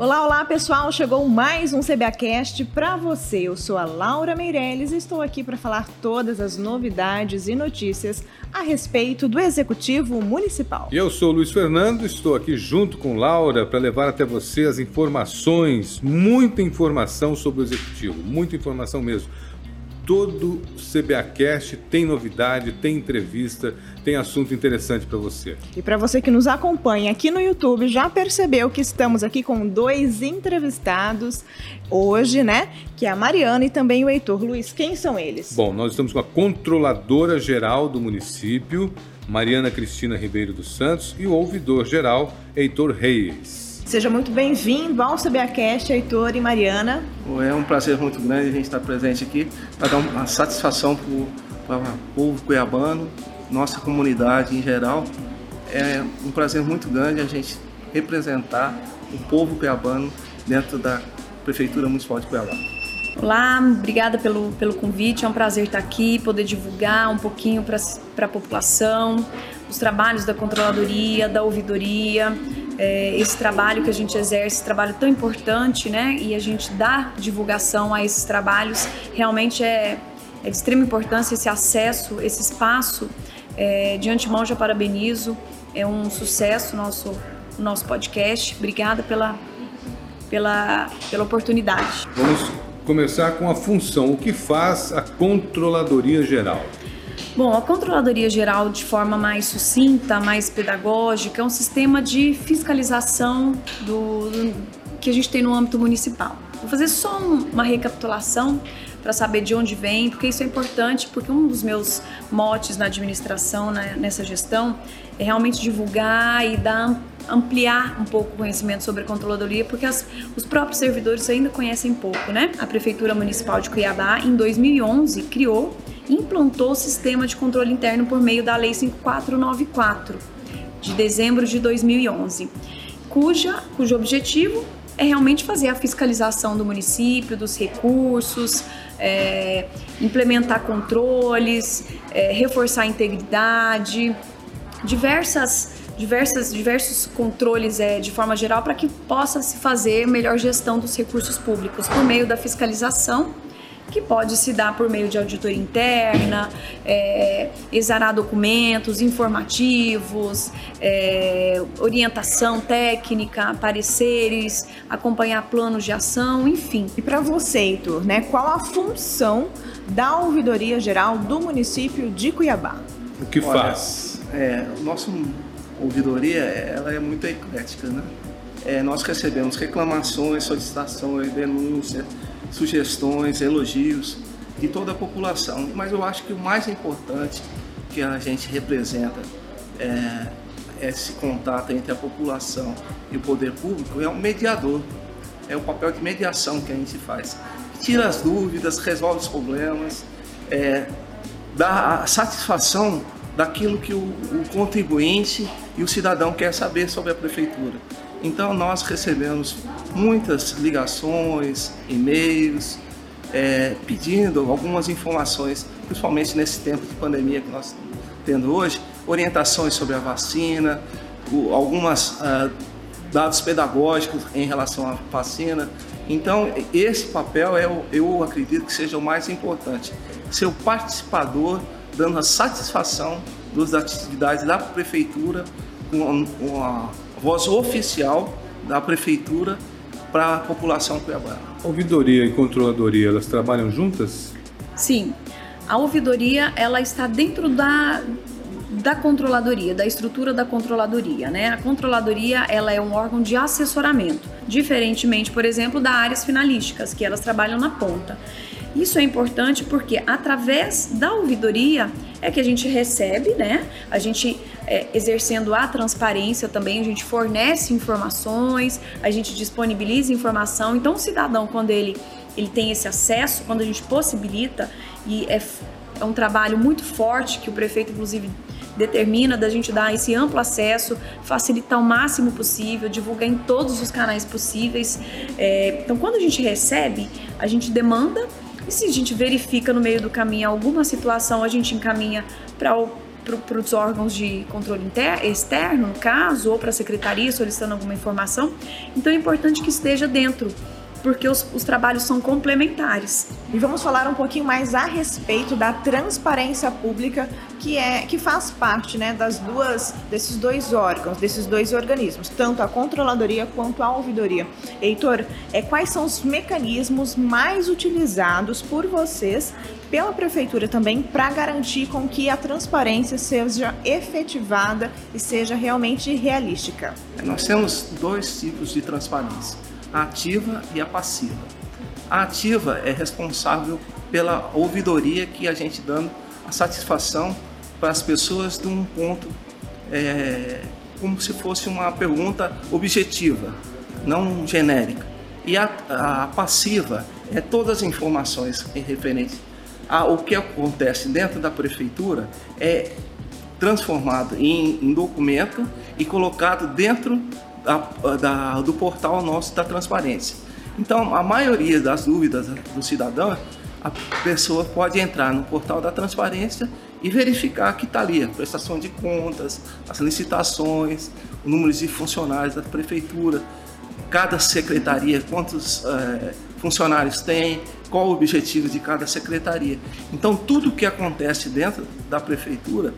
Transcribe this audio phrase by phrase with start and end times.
[0.00, 0.92] Olá, olá pessoal!
[0.92, 3.48] Chegou mais um CBAcast para você.
[3.48, 8.22] Eu sou a Laura Meirelles e estou aqui para falar todas as novidades e notícias
[8.52, 10.88] a respeito do Executivo Municipal.
[10.92, 16.00] Eu sou Luiz Fernando, estou aqui junto com Laura para levar até você as informações,
[16.00, 19.28] muita informação sobre o Executivo, muita informação mesmo
[20.08, 25.58] todo CBAcast tem novidade, tem entrevista, tem assunto interessante para você.
[25.76, 29.68] E para você que nos acompanha aqui no YouTube, já percebeu que estamos aqui com
[29.68, 31.44] dois entrevistados
[31.90, 32.70] hoje, né?
[32.96, 34.72] Que é a Mariana e também o Heitor Luiz.
[34.72, 35.52] Quem são eles?
[35.52, 38.90] Bom, nós estamos com a controladora geral do município,
[39.28, 43.67] Mariana Cristina Ribeiro dos Santos, e o ouvidor geral, Heitor Reis.
[43.88, 47.02] Seja muito bem-vindo ao CBAcast, Heitor e Mariana.
[47.42, 50.94] É um prazer muito grande a gente estar presente aqui para dar uma satisfação
[51.66, 53.08] para o povo cuiabano,
[53.50, 55.04] nossa comunidade em geral.
[55.72, 57.56] É um prazer muito grande a gente
[57.90, 58.78] representar
[59.10, 60.12] o povo cuiabano
[60.46, 61.00] dentro da
[61.42, 62.52] Prefeitura Municipal de Cuiabá.
[63.16, 65.24] Olá, obrigada pelo, pelo convite.
[65.24, 69.24] É um prazer estar aqui, poder divulgar um pouquinho para a população
[69.68, 72.36] os trabalhos da controladoria, da ouvidoria,
[72.78, 76.16] é, esse trabalho que a gente exerce, esse trabalho tão importante, né?
[76.20, 79.98] E a gente dá divulgação a esses trabalhos, realmente é,
[80.44, 83.10] é de extrema importância esse acesso, esse espaço.
[83.56, 85.36] É, de antemão já parabenizo,
[85.74, 87.12] é um sucesso nosso
[87.58, 88.54] nosso podcast.
[88.56, 89.36] Obrigada pela,
[90.30, 92.08] pela, pela oportunidade.
[92.14, 92.50] Vamos
[92.84, 94.12] começar com a função.
[94.12, 96.64] O que faz a Controladoria Geral?
[97.36, 103.52] Bom, a Controladoria Geral, de forma mais sucinta, mais pedagógica, é um sistema de fiscalização
[103.82, 104.54] do, do
[105.00, 106.36] que a gente tem no âmbito municipal.
[106.60, 108.60] Vou fazer só um, uma recapitulação
[109.02, 112.86] para saber de onde vem, porque isso é importante, porque um dos meus motes na
[112.86, 114.76] administração, né, nessa gestão,
[115.18, 120.06] é realmente divulgar e dar ampliar um pouco o conhecimento sobre a controladoria, porque as,
[120.36, 122.52] os próprios servidores ainda conhecem pouco, né?
[122.58, 125.76] A Prefeitura Municipal de Cuiabá, em 2011, criou
[126.08, 130.18] implantou o sistema de controle interno por meio da Lei 5494,
[130.80, 132.48] de dezembro de 2011,
[133.08, 134.64] cuja, cujo objetivo
[134.96, 138.64] é realmente fazer a fiscalização do município, dos recursos,
[138.98, 139.66] é,
[140.00, 144.14] implementar controles, é, reforçar a integridade,
[144.82, 150.78] diversas, diversas, diversos controles é, de forma geral para que possa se fazer melhor gestão
[150.78, 153.34] dos recursos públicos por meio da fiscalização
[153.90, 156.48] que pode se dar por meio de auditoria interna,
[156.84, 166.86] é, exarar documentos informativos, é, orientação técnica, pareceres, acompanhar planos de ação, enfim.
[166.96, 169.48] E para você, Heitor, né, qual a função
[169.88, 172.76] da Ouvidoria Geral do município de Cuiabá?
[173.20, 174.20] O que Olha, faz?
[174.32, 175.10] É, o nosso
[175.80, 178.02] ouvidoria ela é muito eclética, né?
[178.64, 182.04] É, nós recebemos reclamações, solicitações, denúncias,
[182.50, 184.18] sugestões, elogios
[184.58, 185.70] de toda a população.
[185.74, 187.42] Mas eu acho que o mais importante
[187.90, 189.20] que a gente representa
[189.78, 190.26] é,
[190.80, 192.74] esse contato entre a população
[193.10, 194.80] e o poder público é um mediador.
[195.48, 197.36] É o papel de mediação que a gente faz.
[197.80, 200.04] Tira as dúvidas, resolve os problemas,
[200.50, 200.86] é,
[201.56, 203.02] dá a satisfação
[203.38, 207.74] daquilo que o, o contribuinte e o cidadão quer saber sobre a prefeitura.
[208.20, 209.54] Então nós recebemos
[209.94, 212.80] muitas ligações, e-mails,
[213.32, 219.72] é, pedindo algumas informações, principalmente nesse tempo de pandemia que nós estamos tendo hoje, orientações
[219.72, 220.80] sobre a vacina,
[221.30, 222.50] o, algumas ah,
[223.12, 225.70] dados pedagógicos em relação à vacina.
[226.08, 229.92] Então esse papel é, eu acredito que seja o mais importante,
[230.28, 231.60] ser o participador
[231.98, 233.20] dando a satisfação
[233.52, 235.44] das atividades da prefeitura
[235.90, 238.38] com, a voz oficial
[238.68, 239.58] da prefeitura
[240.12, 241.40] para a população cuiabana.
[241.64, 244.32] Ouvidoria e controladoria, elas trabalham juntas?
[244.76, 245.12] Sim.
[245.68, 248.02] A ouvidoria, ela está dentro da
[248.70, 251.48] da controladoria, da estrutura da controladoria, né?
[251.48, 257.02] A controladoria, ela é um órgão de assessoramento, diferentemente, por exemplo, das áreas finalísticas, que
[257.02, 258.18] elas trabalham na ponta.
[258.76, 263.66] Isso é importante porque através da ouvidoria é que a gente recebe, né?
[263.90, 270.76] A gente é, exercendo a transparência também, a gente fornece informações, a gente disponibiliza informação.
[270.76, 271.96] Então, o cidadão, quando ele,
[272.36, 274.70] ele tem esse acesso, quando a gente possibilita,
[275.06, 275.40] e é,
[276.00, 278.30] é um trabalho muito forte que o prefeito, inclusive,
[278.76, 283.90] determina da gente dar esse amplo acesso, facilitar o máximo possível, divulgar em todos os
[283.90, 285.00] canais possíveis.
[285.36, 288.28] É, então, quando a gente recebe, a gente demanda
[288.68, 292.24] e se a gente verifica no meio do caminho alguma situação, a gente encaminha
[292.58, 292.76] para
[293.46, 294.90] para os órgãos de controle
[295.22, 298.54] externo, no caso, ou para a secretaria solicitando alguma informação.
[298.96, 300.50] Então é importante que esteja dentro
[301.08, 303.28] porque os, os, trabalhos são complementares.
[303.50, 308.50] E vamos falar um pouquinho mais a respeito da transparência pública, que é que faz
[308.50, 313.90] parte, né, das duas desses dois órgãos, desses dois organismos, tanto a controladoria quanto a
[313.90, 314.46] ouvidoria.
[314.82, 319.54] Heitor, é quais são os mecanismos mais utilizados por vocês
[319.90, 326.92] pela prefeitura também para garantir com que a transparência seja efetivada e seja realmente realística?
[327.24, 331.36] Nós temos dois tipos de transparência a ativa e a passiva.
[332.10, 333.78] A ativa é responsável
[334.10, 336.10] pela ouvidoria que a gente dando
[336.46, 337.36] a satisfação
[337.78, 339.28] para as pessoas de um ponto
[339.92, 340.62] é,
[341.00, 343.54] como se fosse uma pergunta objetiva,
[344.04, 345.06] não genérica.
[345.44, 349.36] E a, a passiva é todas as informações em referente
[349.88, 352.28] ao que acontece dentro da prefeitura
[352.60, 352.92] é
[353.58, 355.66] transformado em, em documento
[355.98, 357.20] e colocado dentro
[357.68, 360.36] da, da, do portal nosso da transparência.
[360.78, 363.36] Então, a maioria das dúvidas do cidadão,
[363.82, 363.90] a
[364.24, 366.68] pessoa pode entrar no portal da transparência
[367.02, 371.10] e verificar que está ali a prestação de contas, as licitações,
[371.44, 373.42] o número de funcionários da prefeitura,
[374.08, 377.60] cada secretaria, quantos é, funcionários tem,
[377.90, 379.78] qual o objetivo de cada secretaria.
[380.12, 382.94] Então, tudo o que acontece dentro da prefeitura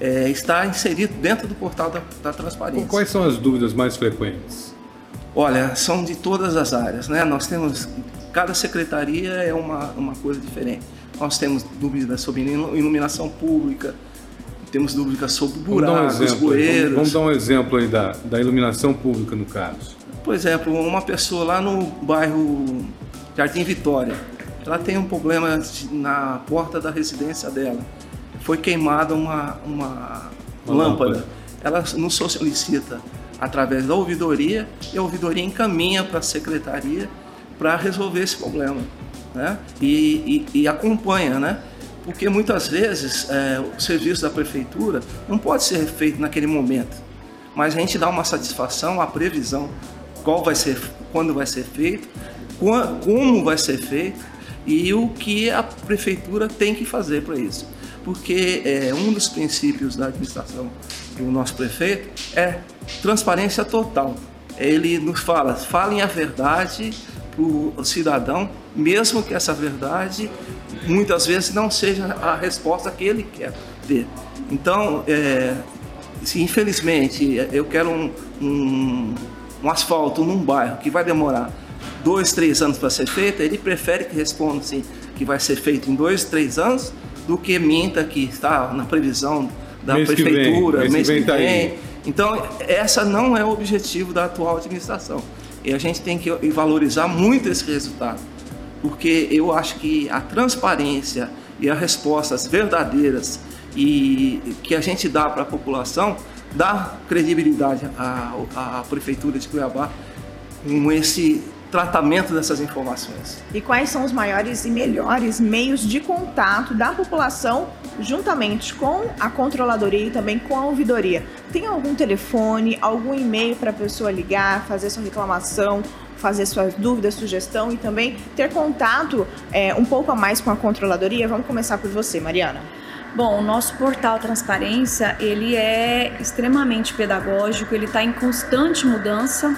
[0.00, 2.86] é, está inserido dentro do portal da, da transparência.
[2.86, 4.74] Quais são as dúvidas mais frequentes?
[5.34, 7.24] Olha, são de todas as áreas, né?
[7.24, 7.88] Nós temos
[8.32, 10.82] cada secretaria é uma, uma coisa diferente.
[11.18, 13.94] Nós temos dúvidas sobre iluminação pública,
[14.72, 16.92] temos dúvidas sobre buracos, vamos um bueiros.
[16.92, 19.96] Vamos, vamos, dar um exemplo aí da, da iluminação pública no caso.
[20.24, 22.84] Por exemplo, uma pessoa lá no bairro
[23.36, 24.16] Jardim Vitória,
[24.66, 25.60] ela tem um problema
[25.92, 27.78] na porta da residência dela
[28.44, 30.30] foi queimada uma, uma,
[30.66, 31.10] uma lâmpada.
[31.10, 31.26] lâmpada.
[31.62, 33.00] Ela nos solicita
[33.40, 37.08] através da ouvidoria e a ouvidoria encaminha para a secretaria
[37.58, 38.82] para resolver esse problema.
[39.34, 39.58] Né?
[39.80, 41.58] E, e, e, acompanha, né?
[42.04, 46.94] Porque muitas vezes é, o serviço da prefeitura não pode ser feito naquele momento,
[47.56, 49.70] mas a gente dá uma satisfação, a previsão,
[50.22, 50.78] qual vai ser,
[51.10, 52.06] quando vai ser feito,
[52.58, 54.20] como vai ser feito
[54.66, 57.73] e o que a prefeitura tem que fazer para isso
[58.04, 60.70] porque é, um dos princípios da administração
[61.16, 62.58] do nosso prefeito é
[63.00, 64.14] transparência total.
[64.58, 66.92] Ele nos fala, falem a verdade
[67.34, 70.30] para o cidadão, mesmo que essa verdade
[70.86, 73.52] muitas vezes não seja a resposta que ele quer
[73.88, 74.06] ter.
[74.50, 75.56] Então, é,
[76.22, 79.14] se infelizmente eu quero um, um,
[79.62, 81.50] um asfalto num bairro que vai demorar
[82.04, 84.84] dois, três anos para ser feito, ele prefere que responda assim,
[85.16, 86.92] que vai ser feito em dois, três anos,
[87.26, 89.48] do que minta que está na previsão
[89.82, 91.70] da mês prefeitura, que vem, mês, mês que vem.
[91.70, 91.76] Tá
[92.06, 95.22] então, essa não é o objetivo da atual administração.
[95.64, 98.20] E a gente tem que valorizar muito esse resultado,
[98.82, 103.40] porque eu acho que a transparência e as respostas verdadeiras
[103.74, 106.16] e que a gente dá para a população
[106.54, 109.90] dá credibilidade à, à prefeitura de Cuiabá
[110.64, 111.42] com esse
[111.74, 113.42] tratamento dessas informações.
[113.52, 117.66] E quais são os maiores e melhores meios de contato da população
[117.98, 121.26] juntamente com a controladoria e também com a ouvidoria?
[121.52, 125.82] Tem algum telefone, algum e-mail para a pessoa ligar, fazer sua reclamação,
[126.16, 130.56] fazer suas dúvidas, sugestão e também ter contato é, um pouco a mais com a
[130.56, 131.26] controladoria?
[131.26, 132.60] Vamos começar por você, Mariana.
[133.16, 139.56] Bom, o nosso portal Transparência, ele é extremamente pedagógico, ele está em constante mudança.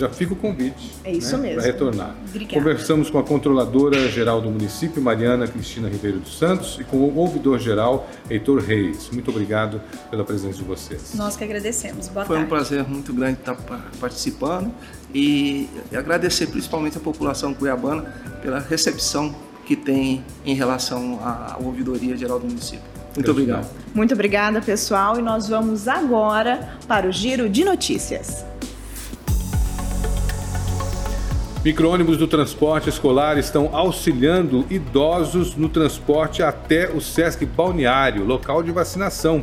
[0.00, 0.92] Já fica o convite.
[1.04, 1.62] É isso né, mesmo.
[1.62, 2.14] Para retornar.
[2.28, 2.54] Obrigada.
[2.54, 7.16] Conversamos com a controladora geral do município, Mariana Cristina Ribeiro dos Santos, e com o
[7.16, 9.10] ouvidor geral, Heitor Reis.
[9.12, 9.80] Muito obrigado
[10.10, 11.14] pela presença de vocês.
[11.14, 12.08] Nós que agradecemos.
[12.08, 12.46] Boa Foi tarde.
[12.46, 13.56] um prazer muito grande estar
[14.00, 14.72] participando
[15.14, 18.02] e agradecer principalmente a população cuiabana
[18.42, 19.34] pela recepção
[19.66, 22.82] que tem em relação à ouvidoria geral do município.
[23.14, 23.68] Muito obrigado.
[23.94, 28.49] Muito obrigada, pessoal, e nós vamos agora para o giro de notícias.
[31.62, 38.72] Micro-ônibus do transporte escolar estão auxiliando idosos no transporte até o Sesc Balneário, local de
[38.72, 39.42] vacinação.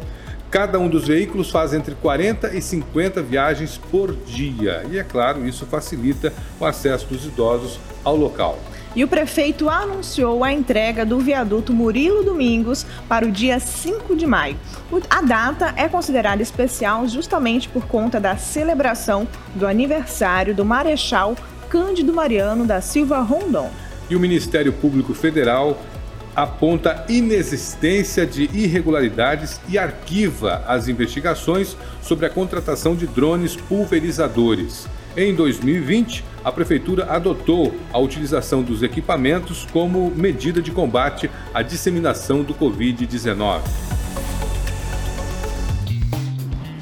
[0.49, 4.83] Cada um dos veículos faz entre 40 e 50 viagens por dia.
[4.89, 8.57] E é claro, isso facilita o acesso dos idosos ao local.
[8.95, 14.25] e o prefeito anunciou a entrega do viaduto Murilo Domingos para o dia 5 de
[14.25, 14.57] maio.
[15.07, 21.35] A data é considerada especial justamente por conta da celebração do aniversário do Marechal
[21.69, 23.69] Cândido Mariano da Silva Rondon.
[24.09, 25.77] E o Ministério Público Federal
[26.35, 34.87] aponta inexistência de irregularidades e arquiva as investigações sobre a contratação de drones pulverizadores.
[35.15, 42.43] Em 2020, a Prefeitura adotou a utilização dos equipamentos como medida de combate à disseminação
[42.43, 43.96] do Covid-19.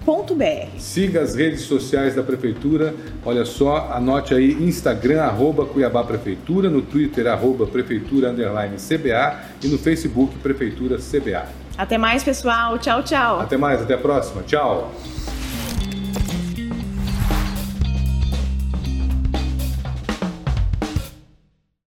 [0.79, 2.93] Siga as redes sociais da Prefeitura.
[3.23, 9.67] Olha só, anote aí Instagram, arroba Cuiabá Prefeitura, no Twitter, arroba Prefeitura Underline CBA e
[9.67, 11.45] no Facebook Prefeitura CBA.
[11.77, 12.77] Até mais, pessoal.
[12.79, 13.39] Tchau, tchau.
[13.39, 14.43] Até mais, até a próxima.
[14.43, 14.91] Tchau.